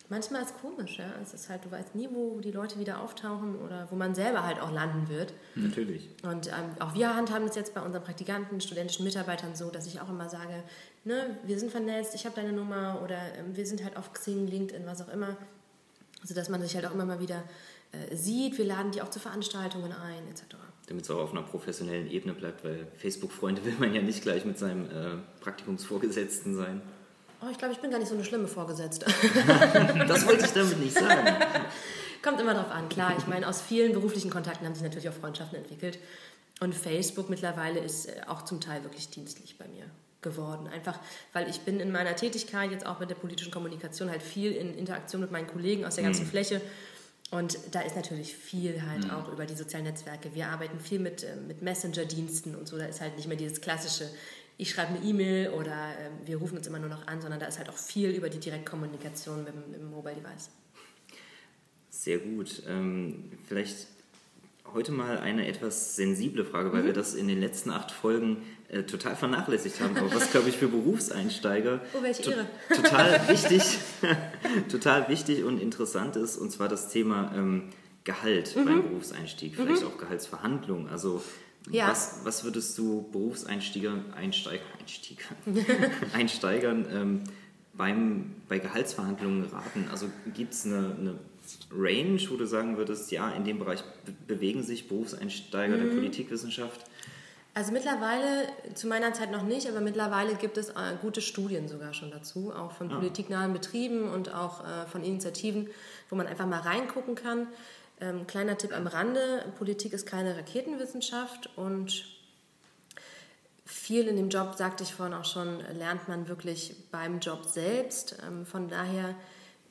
[0.08, 1.12] manchmal ist komisch, ja.
[1.22, 4.44] Es ist halt, du weißt nie, wo die Leute wieder auftauchen oder wo man selber
[4.44, 5.32] halt auch landen wird.
[5.54, 6.08] Natürlich.
[6.22, 10.00] Und ähm, auch wir handhaben es jetzt bei unseren Praktikanten, studentischen Mitarbeitern so, dass ich
[10.00, 10.62] auch immer sage,
[11.04, 14.46] ne, wir sind vernetzt, ich habe deine Nummer oder ähm, wir sind halt auf Xing,
[14.46, 15.36] LinkedIn, was auch immer.
[16.20, 17.44] Also dass man sich halt auch immer mal wieder
[17.92, 20.56] äh, sieht, wir laden die auch zu Veranstaltungen ein, etc.
[20.86, 24.44] Damit es auch auf einer professionellen Ebene bleibt, weil Facebook-Freunde will man ja nicht gleich
[24.44, 26.82] mit seinem äh, Praktikumsvorgesetzten sein.
[27.40, 29.06] Oh, ich glaube, ich bin gar nicht so eine schlimme Vorgesetzte.
[30.08, 31.36] das wollte ich damit nicht sagen.
[32.22, 33.14] Kommt immer drauf an, klar.
[33.16, 35.98] Ich meine, aus vielen beruflichen Kontakten haben sich natürlich auch Freundschaften entwickelt.
[36.60, 39.84] Und Facebook mittlerweile ist äh, auch zum Teil wirklich dienstlich bei mir
[40.20, 40.66] geworden.
[40.66, 40.98] Einfach,
[41.32, 44.76] weil ich bin in meiner Tätigkeit jetzt auch mit der politischen Kommunikation halt viel in
[44.76, 46.30] Interaktion mit meinen Kollegen aus der ganzen mhm.
[46.30, 46.60] Fläche.
[47.30, 49.10] Und da ist natürlich viel halt mhm.
[49.10, 50.34] auch über die sozialen Netzwerke.
[50.34, 52.78] Wir arbeiten viel mit, äh, mit Messenger-Diensten und so.
[52.78, 54.08] Da ist halt nicht mehr dieses klassische
[54.58, 57.46] ich schreibe eine E-Mail oder äh, wir rufen uns immer nur noch an, sondern da
[57.46, 60.50] ist halt auch viel über die Direktkommunikation mit, mit dem Mobile Device.
[61.90, 62.62] Sehr gut.
[62.68, 63.86] Ähm, vielleicht
[64.74, 66.86] heute mal eine etwas sensible Frage, weil mhm.
[66.86, 70.56] wir das in den letzten acht Folgen äh, total vernachlässigt haben, aber was glaube ich
[70.56, 72.46] für Berufseinsteiger oh, welche Ehre.
[72.68, 73.78] To total wichtig,
[74.68, 77.70] total wichtig und interessant ist, und zwar das Thema ähm,
[78.04, 78.64] Gehalt mhm.
[78.64, 79.88] beim Berufseinstieg, vielleicht mhm.
[79.88, 80.88] auch Gehaltsverhandlungen.
[80.88, 81.22] Also
[81.70, 81.88] ja.
[81.88, 85.24] Was, was würdest du Berufseinsteiger, Einsteiger, Einsteiger,
[86.12, 87.24] Einsteigern ähm,
[87.74, 89.86] beim, bei Gehaltsverhandlungen raten?
[89.90, 91.18] Also gibt es eine, eine,
[91.72, 95.80] Range, wo du sagen würdest, ja, in dem Bereich be bewegen sich Berufseinsteiger mhm.
[95.80, 96.84] der Politikwissenschaft?
[97.54, 101.92] Also mittlerweile, zu meiner Zeit noch nicht, aber mittlerweile gibt es äh, gute Studien sogar
[101.92, 102.96] schon dazu, auch von ah.
[102.96, 105.68] politiknahen Betrieben und auch äh, von Initiativen,
[106.08, 107.48] wo man einfach mal reingucken kann.
[108.00, 112.04] Ähm, kleiner Tipp am Rande, Politik ist keine Raketenwissenschaft und
[113.64, 118.16] viel in dem Job, sagte ich vorhin auch schon, lernt man wirklich beim Job selbst.
[118.26, 119.14] Ähm, von daher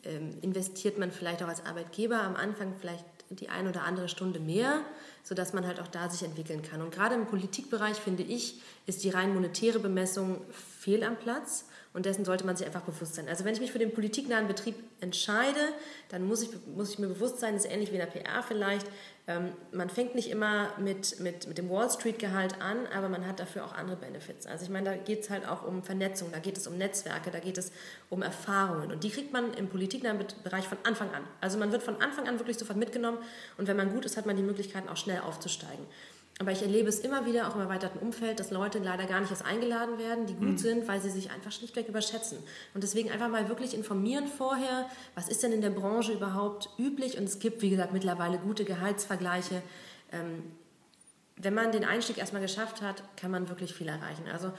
[0.03, 4.39] ähm, investiert man vielleicht auch als Arbeitgeber am Anfang vielleicht die ein oder andere Stunde
[4.39, 4.81] mehr,
[5.23, 6.81] sodass man halt auch da sich entwickeln kann.
[6.81, 11.65] Und gerade im Politikbereich, finde ich, ist die rein monetäre Bemessung fehl am Platz.
[11.97, 13.27] Und dessen sollte man sich einfach bewusst sein.
[13.27, 15.59] Also wenn ich mich für den politiknahen Betrieb entscheide,
[16.09, 18.43] dann muss ich, muss ich mir bewusst sein, das ist ähnlich wie in der PR
[18.43, 18.85] vielleicht,
[19.25, 23.39] ähm, man fängt nicht immer mit, mit, mit dem Wall Street-Gehalt an, aber man hat
[23.39, 24.45] dafür auch andere Benefits.
[24.45, 27.31] Also ich meine, da geht es halt auch um Vernetzung, da geht es um Netzwerke,
[27.31, 27.71] da geht es
[28.11, 28.91] um Erfahrungen.
[28.91, 31.23] Und die kriegt man im politiknahen Bereich von Anfang an.
[31.41, 33.17] Also man wird von Anfang an wirklich sofort mitgenommen
[33.57, 35.87] und wenn man gut ist, hat man die Möglichkeiten auch schnell aufzusteigen.
[36.39, 39.31] Aber ich erlebe es immer wieder, auch im erweiterten Umfeld, dass Leute leider gar nicht
[39.31, 40.57] erst eingeladen werden, die gut mhm.
[40.57, 42.37] sind, weil sie sich einfach schlichtweg überschätzen.
[42.75, 47.17] Und deswegen einfach mal wirklich informieren vorher, was ist denn in der Branche überhaupt üblich.
[47.17, 49.63] Und es gibt, wie gesagt, mittlerweile gute Gehaltsvergleiche.
[50.11, 50.43] Ähm,
[51.37, 54.27] wenn man den Einstieg erstmal geschafft hat, kann man wirklich viel erreichen.
[54.31, 54.51] Also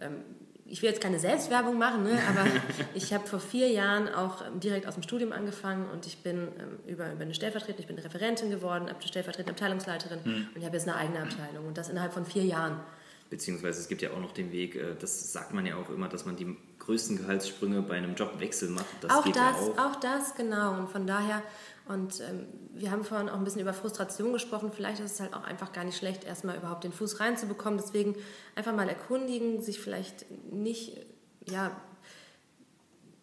[0.00, 0.24] ähm,
[0.68, 2.46] ich will jetzt keine Selbstwerbung machen, ne, aber
[2.94, 6.48] ich habe vor vier Jahren auch ähm, direkt aus dem Studium angefangen und ich bin
[6.58, 10.48] ähm, über, über eine Stellvertretung, ich bin Referentin geworden, stellvertretende Abteilungsleiterin mhm.
[10.54, 12.80] und ich habe jetzt eine eigene Abteilung und das innerhalb von vier Jahren.
[13.30, 16.08] Beziehungsweise es gibt ja auch noch den Weg, äh, das sagt man ja auch immer,
[16.08, 18.86] dass man die größten Gehaltssprünge bei einem Jobwechsel macht.
[19.02, 19.78] Das auch das, ja auch.
[19.78, 20.78] auch das, genau.
[20.78, 21.42] Und von daher,
[21.88, 25.34] und ähm, wir haben vorhin auch ein bisschen über Frustration gesprochen, vielleicht ist es halt
[25.34, 27.78] auch einfach gar nicht schlecht, erstmal überhaupt den Fuß reinzubekommen.
[27.78, 28.14] Deswegen
[28.54, 31.06] einfach mal erkundigen, sich vielleicht nicht,
[31.46, 31.70] ja,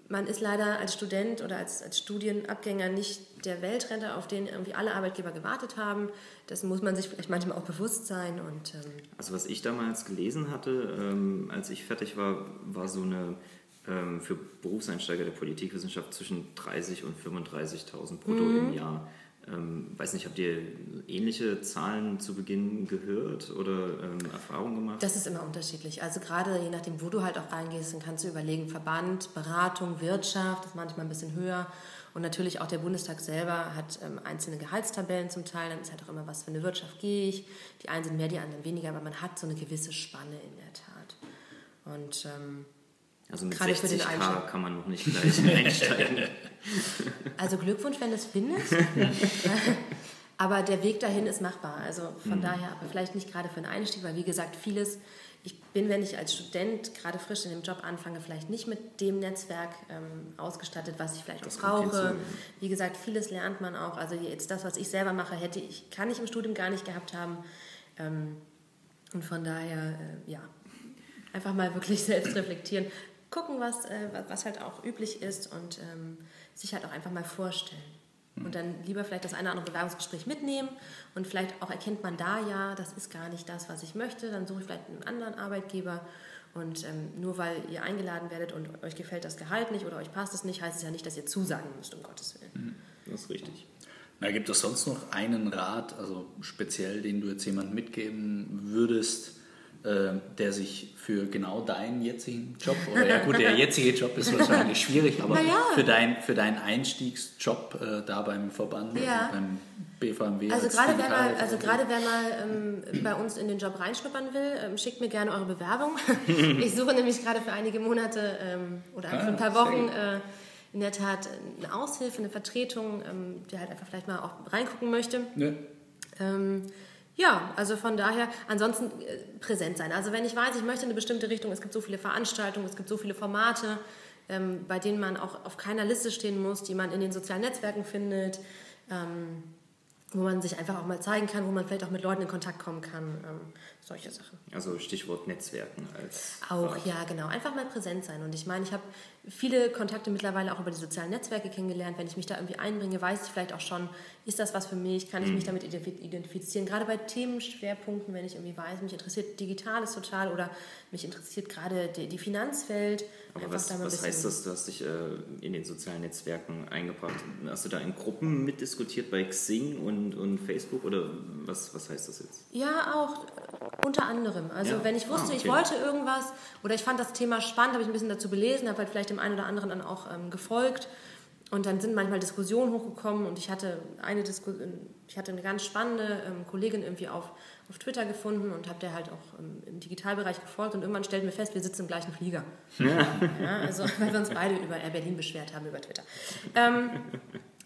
[0.08, 4.74] man ist leider als Student oder als, als Studienabgänger nicht der Weltretter, auf den irgendwie
[4.74, 6.10] alle Arbeitgeber gewartet haben.
[6.48, 8.40] Das muss man sich vielleicht manchmal auch bewusst sein.
[8.40, 13.02] Und, ähm also was ich damals gelesen hatte, ähm, als ich fertig war, war so
[13.02, 13.38] eine
[13.86, 18.58] für Berufseinsteiger der Politikwissenschaft zwischen 30 und 35.000 brutto mhm.
[18.58, 19.08] im Jahr.
[19.48, 20.58] Ähm, weiß nicht, habt ihr
[21.08, 25.04] ähnliche Zahlen zu Beginn gehört oder ähm, Erfahrungen gemacht?
[25.04, 26.02] Das ist immer unterschiedlich.
[26.02, 30.02] Also gerade je nachdem, wo du halt auch reingehst, dann kannst du überlegen, Verband, Beratung,
[30.02, 31.68] Wirtschaft, das ist manchmal ein bisschen höher.
[32.16, 35.70] Und natürlich auch der Bundestag selber hat ähm, einzelne Gehaltstabellen zum Teil.
[35.70, 37.46] Dann ist halt auch immer, was für eine Wirtschaft gehe ich.
[37.84, 40.56] Die einen sind mehr, die anderen weniger, aber man hat so eine gewisse Spanne in
[40.58, 41.16] der Tat.
[41.94, 42.66] Und ähm,
[43.36, 46.30] also mit 60k kann man noch nicht gleich einsteigen.
[47.36, 48.74] Also Glückwunsch, wenn du es findest.
[50.38, 51.82] aber der Weg dahin ist machbar.
[51.86, 52.44] Also von mhm.
[52.44, 55.00] daher, aber vielleicht nicht gerade für einen Einstieg, weil wie gesagt, vieles,
[55.44, 59.02] ich bin, wenn ich als Student gerade frisch in dem Job anfange, vielleicht nicht mit
[59.02, 62.16] dem Netzwerk ähm, ausgestattet, was ich vielleicht das auch brauche.
[62.62, 63.98] Wie gesagt, vieles lernt man auch.
[63.98, 66.86] Also jetzt das, was ich selber mache, hätte ich, kann ich im Studium gar nicht
[66.86, 67.38] gehabt haben.
[68.00, 68.38] Ähm,
[69.14, 70.40] und von daher, äh, ja,
[71.34, 72.86] einfach mal wirklich selbst reflektieren
[73.36, 76.18] gucken, was, äh, was halt auch üblich ist und ähm,
[76.54, 77.82] sich halt auch einfach mal vorstellen.
[78.38, 80.68] Und dann lieber vielleicht das eine oder andere Bewerbungsgespräch mitnehmen
[81.16, 84.30] und vielleicht auch erkennt man da ja, das ist gar nicht das, was ich möchte,
[84.30, 86.06] dann suche ich vielleicht einen anderen Arbeitgeber.
[86.54, 90.12] Und ähm, nur weil ihr eingeladen werdet und euch gefällt das Gehalt nicht oder euch
[90.12, 92.52] passt es nicht, heißt es ja nicht, dass ihr zusagen müsst, um Gottes Willen.
[92.54, 93.12] Mhm.
[93.12, 93.68] Das ist richtig.
[94.20, 99.35] Na, gibt es sonst noch einen Rat, also speziell, den du jetzt jemandem mitgeben würdest,
[100.38, 104.82] der sich für genau deinen jetzigen Job, oder ja gut, der jetzige Job ist wahrscheinlich
[104.82, 105.62] schwierig, aber ja.
[105.76, 109.20] für, dein, für deinen Einstiegsjob äh, da beim Verband, ja.
[109.20, 109.60] also beim
[110.00, 110.52] BVMW.
[110.52, 114.34] Also gerade wer mal, also gerade wer mal ähm, bei uns in den Job reinschnuppern
[114.34, 115.92] will, ähm, schickt mir gerne eure Bewerbung.
[116.60, 120.20] ich suche nämlich gerade für einige Monate ähm, oder ah, für ein paar Wochen äh,
[120.74, 121.30] in der Tat
[121.62, 125.22] eine Aushilfe, eine Vertretung, ähm, die halt einfach vielleicht mal auch reingucken möchte.
[125.36, 125.52] Ja.
[127.16, 129.92] Ja, also von daher, ansonsten äh, präsent sein.
[129.92, 132.66] Also wenn ich weiß, ich möchte in eine bestimmte Richtung, es gibt so viele Veranstaltungen,
[132.66, 133.80] es gibt so viele Formate,
[134.28, 137.42] ähm, bei denen man auch auf keiner Liste stehen muss, die man in den sozialen
[137.42, 138.40] Netzwerken findet,
[138.90, 139.44] ähm,
[140.12, 142.28] wo man sich einfach auch mal zeigen kann, wo man vielleicht auch mit Leuten in
[142.28, 143.40] Kontakt kommen kann, ähm,
[143.82, 144.40] solche Sachen.
[144.54, 146.40] Also Stichwort Netzwerken als.
[146.50, 146.86] Auch, Fahrt.
[146.86, 147.28] ja, genau.
[147.28, 148.22] Einfach mal präsent sein.
[148.24, 148.84] Und ich meine, ich habe
[149.28, 151.98] viele Kontakte mittlerweile auch über die sozialen Netzwerke kennengelernt.
[151.98, 153.90] Wenn ich mich da irgendwie einbringe, weiß ich vielleicht auch schon,
[154.26, 155.60] ist das was für mich, kann ich mich mhm.
[155.60, 156.66] damit identifizieren.
[156.66, 160.50] Gerade bei Themenschwerpunkten, wenn ich irgendwie weiß, mich interessiert Digitales total oder
[160.92, 163.06] mich interessiert gerade die, die Finanzwelt.
[163.36, 164.44] Aber was, was heißt das?
[164.44, 164.88] Du hast dich äh,
[165.42, 167.14] in den sozialen Netzwerken eingebracht.
[167.46, 171.08] Hast du da in Gruppen mitdiskutiert bei Xing und, und Facebook oder
[171.46, 172.46] was, was heißt das jetzt?
[172.52, 173.28] Ja, auch
[173.86, 174.50] unter anderem.
[174.50, 174.84] Also ja.
[174.84, 175.38] wenn ich wusste, ah, okay.
[175.38, 176.26] ich wollte irgendwas
[176.64, 179.12] oder ich fand das Thema spannend, habe ich ein bisschen dazu belesen, habe halt vielleicht
[179.12, 180.88] dem einen oder anderen dann auch ähm, gefolgt.
[181.52, 184.52] Und dann sind manchmal Diskussionen hochgekommen und ich hatte eine, Disku
[185.08, 187.32] ich hatte eine ganz spannende ähm, Kollegin irgendwie auf,
[187.70, 191.28] auf Twitter gefunden und habe der halt auch ähm, im Digitalbereich gefolgt und irgendwann stellten
[191.28, 192.44] wir fest, wir sitzen im gleichen Flieger.
[192.80, 193.08] Ja.
[193.42, 196.04] ja also weil wir uns beide über Air Berlin beschwert haben über Twitter.
[196.56, 196.90] Ähm,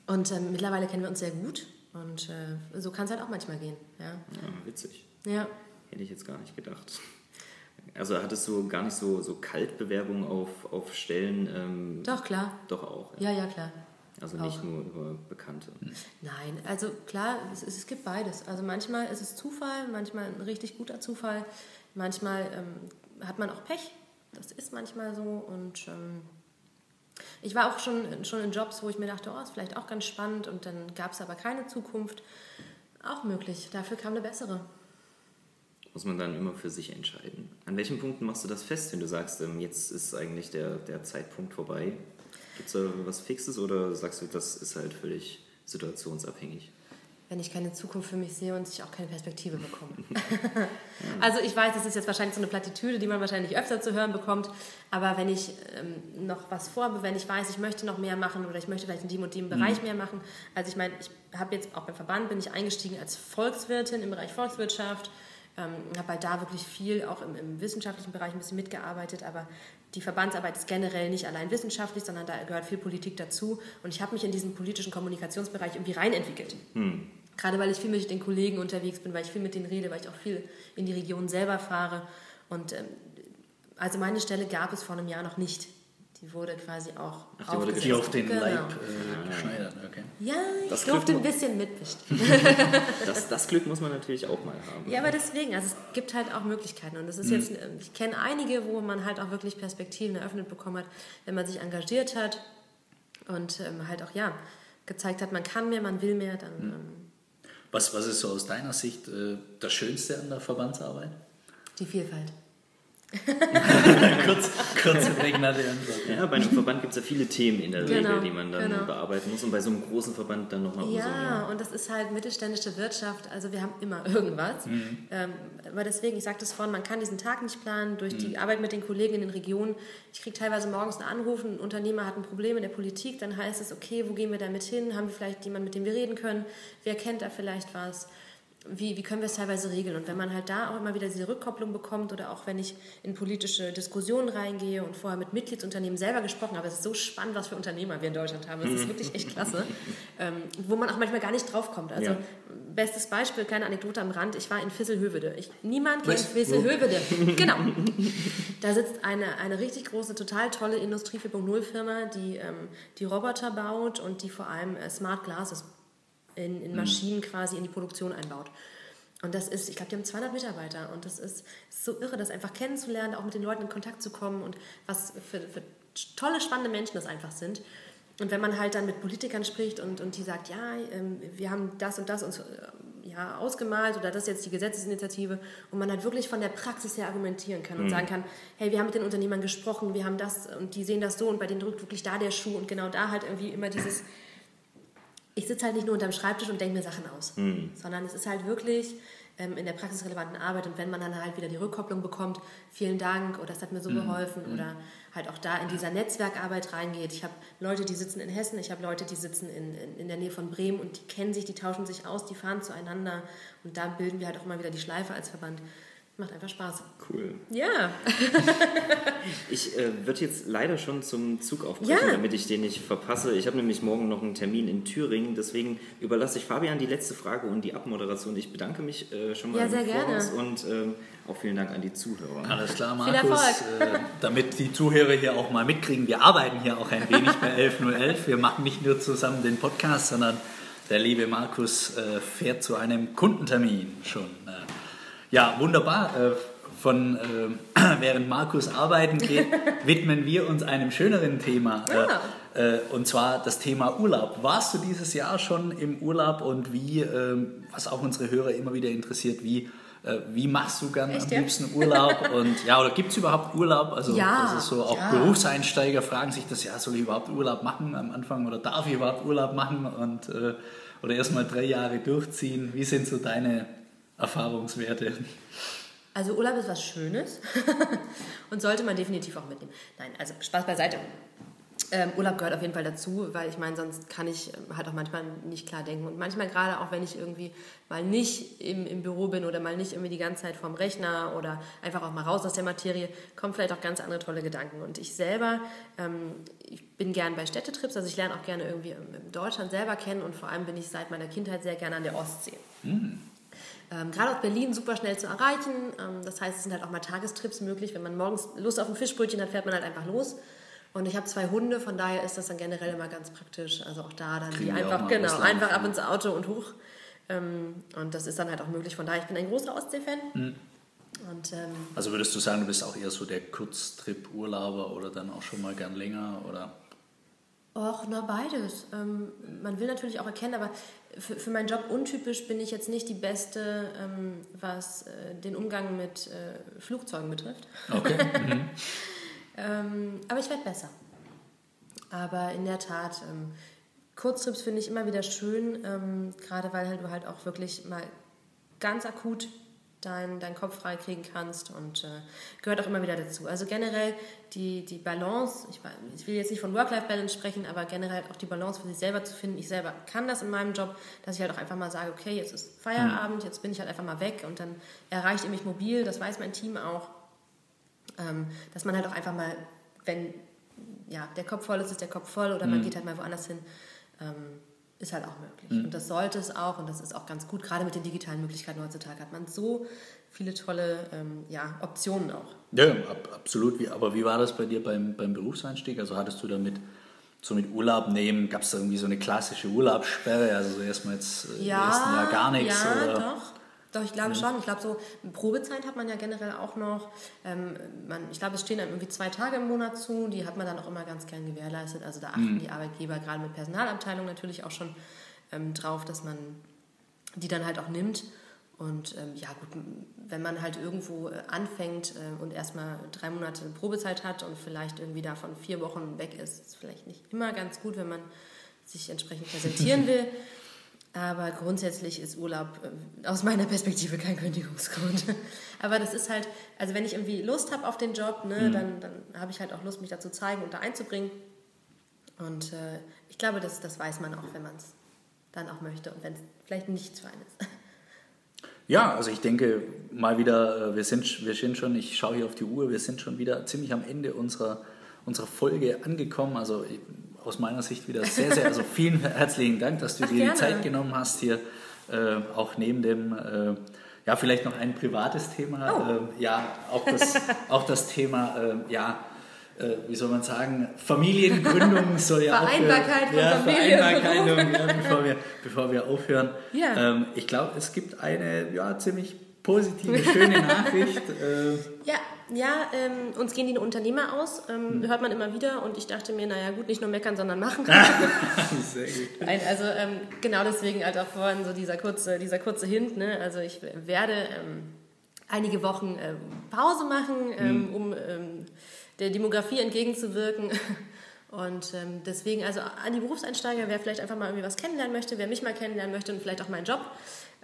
[0.08, 3.30] und ähm, mittlerweile kennen wir uns sehr gut und äh, so kann es halt auch
[3.30, 3.78] manchmal gehen.
[3.98, 5.06] Ja, ja witzig.
[5.26, 5.48] Ja.
[5.90, 7.00] Hätte ich jetzt gar nicht gedacht.
[7.96, 11.50] Also hattest du gar nicht so, so Kaltbewerbungen auf, auf Stellen?
[11.54, 12.52] Ähm, doch, klar.
[12.68, 13.12] Doch auch.
[13.20, 13.72] Ja, ja, ja klar.
[14.22, 14.64] Also nicht auch.
[14.64, 15.72] nur über Bekannte.
[16.22, 18.48] Nein, also klar, es, es, gibt beides.
[18.48, 21.46] Also manchmal ist es Zufall, manchmal ein richtig guter Zufall,
[21.96, 23.94] manchmal ähm, hat man auch Pech.
[24.34, 25.22] Das ist manchmal so.
[25.22, 26.22] Und ähm,
[27.42, 29.88] ich war auch schon, schon in Jobs, wo ich mir dachte, oh, ist vielleicht auch
[29.88, 32.22] ganz spannend und dann gab es aber keine Zukunft.
[33.04, 33.70] Auch möglich.
[33.72, 34.66] Dafür kam eine bessere
[35.94, 37.50] muss man dann immer für sich entscheiden.
[37.66, 40.76] An welchen Punkten machst du das fest, wenn du sagst, ähm, jetzt ist eigentlich der,
[40.76, 41.94] der Zeitpunkt vorbei?
[42.58, 46.72] Gibt es da was Fixes oder sagst du, das ist halt völlig situationsabhängig?
[47.30, 49.92] Wenn ich keine Zukunft für mich sehe und ich auch keine Perspektive bekomme.
[51.22, 53.94] also ich weiß, das ist jetzt wahrscheinlich so eine Plattitüde, die man wahrscheinlich öfter zu
[53.94, 54.50] hören bekommt,
[54.90, 58.46] aber wenn ich ähm, noch was vorhabe, wenn ich weiß, ich möchte noch mehr machen
[58.46, 59.84] oder ich möchte vielleicht in dem und dem Bereich mhm.
[59.84, 60.22] mehr machen,
[60.56, 64.10] also ich meine, ich habe jetzt auch beim Verband bin ich eingestiegen als Volkswirtin im
[64.10, 65.12] Bereich Volkswirtschaft,
[65.60, 69.46] Ähm, habe halt da wirklich viel auch im, im wissenschaftlichen Bereich ein bisschen mitgearbeitet, aber
[69.94, 73.60] die Verbandsarbeit ist generell nicht allein wissenschaftlich, sondern da gehört viel Politik dazu.
[73.84, 76.56] Und ich habe mich in diesen politischen Kommunikationsbereich irgendwie reinentwickelt.
[76.74, 77.10] Hm.
[77.36, 79.92] Gerade weil ich viel mit den Kollegen unterwegs bin, weil ich viel mit denen rede,
[79.92, 82.08] weil ich auch viel in die Region selber fahre.
[82.50, 82.86] Und ähm,
[83.78, 85.68] also meine Stelle gab es vor einem Jahr noch nicht.
[86.22, 88.42] Die wurde quasi auch Ach, die wurde die auf den genau.
[88.42, 89.74] Leib äh, geschneidert.
[89.86, 90.04] Okay.
[90.20, 92.22] Ja, ich das durfte ein bisschen mitbestimmen.
[93.06, 94.90] das, das Glück muss man natürlich auch mal haben.
[94.90, 96.98] Ja, aber deswegen, also es gibt halt auch Möglichkeiten.
[96.98, 97.36] Und das ist mhm.
[97.36, 100.86] jetzt, ich kenne einige, wo man halt auch wirklich Perspektiven eröffnet bekommen hat,
[101.24, 102.42] wenn man sich engagiert hat
[103.30, 104.34] und ähm, halt auch, ja,
[104.86, 106.58] gezeigt hat, man kann mehr, man will mehr, dann...
[106.58, 106.74] Mhm.
[106.74, 107.10] Ähm,
[107.72, 111.12] was, was ist so aus deiner Sicht äh, das Schönste an der Verbandsarbeit?
[111.78, 112.34] Die Vielfalt.
[114.26, 114.52] kurz,
[114.84, 116.00] kurz prägnante Antwort.
[116.08, 118.52] Ja, bei einem Verband gibt es ja viele Themen in der genau, Regel, die man
[118.52, 118.86] dann genau.
[118.86, 121.90] bearbeiten muss und bei so einem großen Verband dann nochmal ja, umso und das ist
[121.90, 124.68] halt mittelständische Wirtschaft, also wir haben immer irgendwas.
[124.68, 125.08] Mhm.
[125.10, 125.34] Ähm,
[125.66, 128.20] aber deswegen, ich sagte es vorhin, man kann diesen Tag nicht planen durch mhm.
[128.20, 129.76] die Arbeit mit den Kollegen in den Regionen.
[130.14, 133.36] Ich kriege teilweise morgens einen Anruf, ein Unternehmer hat ein Problem in der Politik, dann
[133.36, 134.96] heißt es, okay, wo gehen wir damit hin?
[134.96, 136.46] Haben wir vielleicht jemanden, mit dem wir reden können?
[136.84, 138.08] Wer kennt da vielleicht was?
[138.68, 139.96] Wie, wie können wir es teilweise regeln?
[139.96, 142.76] Und wenn man halt da auch immer wieder diese Rückkopplung bekommt oder auch wenn ich
[143.04, 147.36] in politische Diskussionen reingehe und vorher mit Mitgliedsunternehmen selber gesprochen habe, es ist so spannend,
[147.36, 148.62] was für Unternehmer wir in Deutschland haben.
[148.62, 149.66] Das ist wirklich echt klasse,
[150.20, 151.94] ähm, wo man auch manchmal gar nicht draufkommt.
[151.94, 152.18] Also ja.
[152.76, 155.36] bestes Beispiel, kleine Anekdote am Rand, ich war in Fisselhövede.
[155.38, 157.00] Ich, niemand kennt Fisselhövede.
[157.38, 157.56] genau.
[158.60, 162.68] Da sitzt eine, eine richtig große, total tolle Industrie 4.0 Firma, die, ähm,
[162.98, 165.64] die Roboter baut und die vor allem äh, Smart Glasses
[166.46, 166.78] in, in mhm.
[166.78, 168.50] Maschinen quasi in die Produktion einbaut.
[169.22, 172.16] Und das ist, ich glaube, die haben 200 Mitarbeiter und das ist, ist, so irre,
[172.16, 175.62] das einfach kennenzulernen, auch mit den Leuten in Kontakt zu kommen und was für, für
[176.16, 177.62] tolle, spannende Menschen das einfach sind.
[178.22, 181.50] Und wenn man halt dann mit Politikern spricht und, und die sagt, ja, ähm, wir
[181.50, 182.44] haben das und das uns äh,
[183.04, 185.40] ja, ausgemalt oder das ist jetzt die Gesetzesinitiative
[185.72, 187.90] und man halt wirklich von der Praxis her argumentieren kann und mhm.
[187.90, 188.24] sagen kann,
[188.58, 191.30] hey, wir haben mit den Unternehmern gesprochen, wir haben das und die sehen das so
[191.30, 194.04] und bei denen drückt wirklich da der Schuh und genau da halt irgendwie immer dieses
[195.36, 197.72] ich sitze halt nicht nur unterm Schreibtisch und denke mir Sachen aus, mhm.
[197.76, 198.96] sondern es ist halt wirklich
[199.38, 202.40] ähm, in der praxisrelevanten Arbeit und wenn man dann halt wieder die Rückkopplung bekommt,
[202.72, 203.96] vielen Dank oder das hat mir so mhm.
[203.96, 204.54] geholfen mhm.
[204.54, 204.76] oder
[205.16, 207.14] halt auch da in dieser Netzwerkarbeit reingeht.
[207.14, 210.08] Ich habe Leute, die sitzen in Hessen, ich habe Leute, die sitzen in, in, in,
[210.08, 213.24] der Nähe von Bremen und die kennen sich, die tauschen sich aus, die fahren zueinander
[213.64, 215.62] und da bilden wir halt auch mal wieder die Schleife als Verband.
[216.20, 216.84] Macht einfach Spaß.
[217.10, 217.34] Cool.
[217.50, 217.92] Ja.
[219.50, 222.12] ich äh, würde jetzt leider schon zum Zug aufbrechen, ja.
[222.12, 223.34] damit ich den nicht verpasse.
[223.36, 225.34] Ich habe nämlich morgen noch einen Termin in Thüringen.
[225.34, 228.36] Deswegen überlasse ich Fabian die letzte Frage und die Abmoderation.
[228.36, 230.50] Ich bedanke mich äh, schon mal ja, sehr Voraus gerne.
[230.50, 232.50] und äh, auch vielen Dank an die Zuhörer.
[232.50, 233.62] Alles klar, Markus.
[233.80, 233.88] Äh,
[234.20, 238.28] damit die Zuhörer hier auch mal mitkriegen, wir arbeiten hier auch ein wenig bei 11011.
[238.28, 240.36] Wir machen nicht nur zusammen den Podcast, sondern
[240.90, 244.69] der liebe Markus äh, fährt zu einem Kundentermin schon äh,
[245.32, 246.12] ja, wunderbar.
[246.18, 246.32] Äh,
[246.80, 249.48] von äh, während Markus arbeiten geht,
[249.86, 251.86] widmen wir uns einem schöneren Thema.
[251.90, 252.76] Äh, ja.
[252.76, 254.40] Äh, und zwar das Thema Urlaub.
[254.42, 258.74] Warst du dieses Jahr schon im Urlaub und wie, ähm, was auch unsere Hörer immer
[258.74, 259.70] wieder interessiert, wie
[260.04, 262.30] äh, wie machst du gern Echt, am liebsten Urlaub?
[262.34, 263.92] Und ja, oder gibt es überhaupt Urlaub?
[263.92, 265.12] Also ja, das ist so, auch ja.
[265.12, 268.94] Berufseinsteiger fragen sich das, ja, soll ich überhaupt Urlaub machen am Anfang oder darf ich
[268.94, 270.54] überhaupt Urlaub machen und äh,
[271.02, 272.72] oder erst mal drei Jahre durchziehen?
[272.74, 273.66] Wie sind so deine
[274.20, 275.14] Erfahrungswerte?
[276.14, 277.40] Also Urlaub ist was Schönes
[278.50, 279.72] und sollte man definitiv auch mitnehmen.
[279.98, 280.98] Nein, also Spaß beiseite.
[281.92, 284.88] Ähm, Urlaub gehört auf jeden Fall dazu, weil ich meine, sonst kann ich ähm, halt
[284.88, 286.06] auch manchmal nicht klar denken.
[286.06, 287.52] Und manchmal gerade auch, wenn ich irgendwie
[287.88, 291.34] mal nicht im, im Büro bin oder mal nicht irgendwie die ganze Zeit vorm Rechner
[291.36, 294.84] oder einfach auch mal raus aus der Materie, kommen vielleicht auch ganz andere tolle Gedanken.
[294.84, 295.62] Und ich selber,
[295.98, 298.96] ähm, ich bin gern bei Städtetrips, also ich lerne auch gerne irgendwie
[299.32, 302.16] Deutschland selber kennen und vor allem bin ich seit meiner Kindheit sehr gerne an der
[302.16, 302.58] Ostsee.
[302.84, 303.20] Mhm.
[303.92, 305.94] Ähm, gerade aus Berlin super schnell zu erreichen.
[306.00, 307.94] Ähm, das heißt, es sind halt auch mal Tagestrips möglich.
[307.94, 310.36] Wenn man morgens Lust auf ein Fischbrötchen hat, fährt man halt einfach los.
[310.94, 313.82] Und ich habe zwei Hunde, von daher ist das dann generell immer ganz praktisch.
[313.86, 316.74] Also auch da dann Kriegen die einfach, genau, einfach ab ins Auto und hoch.
[317.30, 318.96] Ähm, und das ist dann halt auch möglich.
[318.96, 320.20] Von daher, ich bin ein großer Ostsee-Fan.
[320.34, 320.56] Mhm.
[321.30, 325.32] Und, ähm, also würdest du sagen, du bist auch eher so der Kurztrip-Urlauber oder dann
[325.32, 326.42] auch schon mal gern länger?
[326.48, 326.74] Oder?
[327.80, 328.88] Och, na beides.
[328.92, 329.32] Ähm,
[329.64, 330.70] man will natürlich auch erkennen, aber
[331.18, 335.56] für, für meinen Job untypisch bin ich jetzt nicht die Beste, ähm, was äh, den
[335.56, 337.68] Umgang mit äh, Flugzeugen betrifft.
[337.90, 338.18] Okay.
[338.50, 338.70] Mhm.
[339.58, 340.90] ähm, aber ich werde besser.
[342.12, 343.52] Aber in der Tat, ähm,
[344.16, 348.04] Kurztrips finde ich immer wieder schön, ähm, gerade weil halt du halt auch wirklich mal
[348.80, 349.48] ganz akut
[350.02, 352.22] deinen dein Kopf frei kriegen kannst und äh,
[352.62, 353.48] gehört auch immer wieder dazu.
[353.48, 354.14] Also generell
[354.54, 355.82] die, die Balance, ich,
[356.16, 359.24] ich will jetzt nicht von Work-Life-Balance sprechen, aber generell auch die Balance für sich selber
[359.26, 359.58] zu finden.
[359.58, 362.36] Ich selber kann das in meinem Job, dass ich halt auch einfach mal sage, okay,
[362.36, 364.76] jetzt ist Feierabend, jetzt bin ich halt einfach mal weg und dann
[365.10, 367.10] erreicht ihr mich mobil, das weiß mein Team auch,
[368.18, 369.54] ähm, dass man halt auch einfach mal,
[370.06, 370.34] wenn
[371.10, 372.84] ja, der Kopf voll ist, ist der Kopf voll oder man mhm.
[372.84, 373.60] geht halt mal woanders hin.
[374.22, 374.62] Ähm,
[375.00, 375.72] ist halt auch möglich.
[375.72, 375.86] Mhm.
[375.86, 377.64] Und das sollte es auch und das ist auch ganz gut.
[377.64, 379.86] Gerade mit den digitalen Möglichkeiten heutzutage hat man so
[380.30, 382.54] viele tolle ähm, ja, Optionen auch.
[382.74, 383.80] Ja, ab, absolut.
[383.80, 386.00] Wie, aber wie war das bei dir beim, beim Berufseinstieg?
[386.00, 386.76] Also hattest du damit
[387.42, 390.56] so mit Urlaub nehmen, gab es da irgendwie so eine klassische Urlaubssperre?
[390.56, 392.84] Also so erstmal jetzt äh, ja, im ersten Jahr gar nichts?
[392.84, 393.14] Ja, oder?
[393.14, 393.59] doch.
[393.92, 394.36] Doch, ich glaube mhm.
[394.36, 394.58] schon.
[394.60, 395.00] Ich glaube, so
[395.34, 397.10] Probezeit hat man ja generell auch noch.
[397.44, 397.76] Ähm,
[398.08, 400.28] man, ich glaube, es stehen dann irgendwie zwei Tage im Monat zu.
[400.28, 402.04] Die hat man dann auch immer ganz gern gewährleistet.
[402.04, 402.60] Also da achten mhm.
[402.60, 404.96] die Arbeitgeber gerade mit Personalabteilung natürlich auch schon
[405.52, 406.38] ähm, drauf, dass man
[407.36, 408.24] die dann halt auch nimmt.
[408.78, 409.84] Und ähm, ja gut,
[410.28, 415.00] wenn man halt irgendwo äh, anfängt äh, und erstmal drei Monate Probezeit hat und vielleicht
[415.00, 418.22] irgendwie davon vier Wochen weg ist, ist vielleicht nicht immer ganz gut, wenn man
[418.86, 420.26] sich entsprechend präsentieren will.
[421.14, 425.26] Aber grundsätzlich ist Urlaub äh, aus meiner Perspektive kein Kündigungsgrund.
[425.82, 428.72] Aber das ist halt, also wenn ich irgendwie Lust habe auf den Job, ne, mhm.
[428.72, 431.32] dann, dann habe ich halt auch Lust, mich da zu zeigen und da einzubringen.
[432.38, 434.94] Und äh, ich glaube, das, das weiß man auch, wenn man es
[435.52, 437.68] dann auch möchte und wenn es vielleicht nichts für einen ist.
[438.88, 442.46] Ja, also ich denke mal wieder, äh, wir sind, wir sind schon, ich schaue hier
[442.48, 444.82] auf die Uhr, wir sind schon wieder ziemlich am Ende unserer,
[445.28, 446.58] unserer Folge angekommen.
[446.58, 446.84] Also
[447.46, 450.52] aus meiner Sicht wieder sehr, sehr, also vielen herzlichen Dank, dass du Ach, dir gerne.
[450.52, 451.60] die Zeit genommen hast, hier
[452.12, 453.76] äh, auch neben dem, äh,
[454.26, 456.40] ja, vielleicht noch ein privates Thema, oh.
[456.40, 457.36] äh, ja, auch das,
[457.70, 459.20] auch das Thema, äh, ja,
[459.80, 465.24] äh, wie soll man sagen, Familiengründung soll ja Vereinbarkeit auch für, ja, Vereinbarkeit, ja, bevor,
[465.24, 466.50] wir, bevor wir aufhören.
[466.74, 467.12] Ja.
[467.12, 469.36] Ähm, ich glaube, es gibt eine ja, ziemlich
[469.70, 471.22] positive, schöne Nachricht.
[471.40, 472.16] Äh, ja,
[472.54, 475.08] ja, ähm, uns gehen die Unternehmer aus, ähm, hm.
[475.08, 477.86] hört man immer wieder und ich dachte mir, naja gut, nicht nur meckern, sondern machen.
[478.94, 479.68] Sehr gut.
[479.68, 483.40] also ähm, genau deswegen halt auch vorhin so dieser kurze, dieser kurze Hint, ne?
[483.40, 484.84] also ich werde ähm,
[485.48, 486.38] einige Wochen ähm,
[486.72, 487.96] Pause machen, hm.
[487.96, 488.66] um ähm,
[489.20, 490.72] der Demografie entgegenzuwirken.
[491.52, 495.38] Und ähm, deswegen, also an die Berufseinsteiger, wer vielleicht einfach mal irgendwie was kennenlernen möchte,
[495.38, 497.02] wer mich mal kennenlernen möchte und vielleicht auch meinen Job.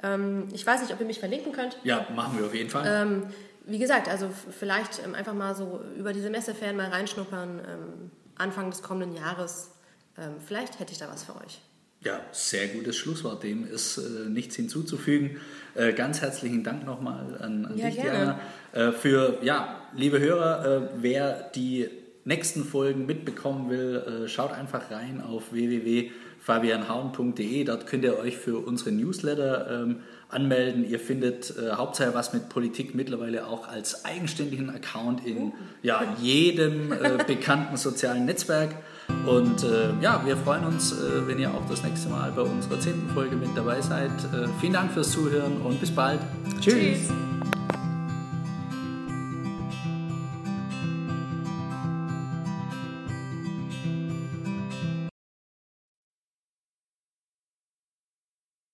[0.01, 1.77] Ähm, ich weiß nicht, ob ihr mich verlinken könnt.
[1.83, 2.83] Ja, machen wir auf jeden Fall.
[2.87, 3.27] Ähm,
[3.67, 8.71] wie gesagt, also vielleicht ähm, einfach mal so über diese Messeferien mal reinschnuppern, ähm, Anfang
[8.71, 9.71] des kommenden Jahres.
[10.17, 11.61] Ähm, vielleicht hätte ich da was für euch.
[12.01, 13.43] Ja, sehr gutes Schlusswort.
[13.43, 15.39] Dem ist äh, nichts hinzuzufügen.
[15.75, 18.39] Äh, ganz herzlichen Dank nochmal an, an ja, dich, gerne.
[18.73, 18.89] Diana.
[18.89, 21.89] Äh, für, ja, liebe Hörer, äh, wer die
[22.25, 27.63] nächsten Folgen mitbekommen will, äh, schaut einfach rein auf www.fabianhauen.de.
[27.63, 30.85] Dort könnt ihr euch für unsere Newsletter ähm, anmelden.
[30.89, 36.91] Ihr findet äh, Hauptsache was mit Politik mittlerweile auch als eigenständigen Account in ja, jedem
[36.91, 38.75] äh, bekannten sozialen Netzwerk.
[39.27, 40.95] Und äh, ja, wir freuen uns,
[41.27, 44.09] wenn ihr auch das nächste Mal bei unserer zehnten Folge mit dabei seid.
[44.59, 46.19] Vielen Dank fürs Zuhören und bis bald.
[46.59, 46.73] Tschüss.
[46.73, 47.34] Tschüss.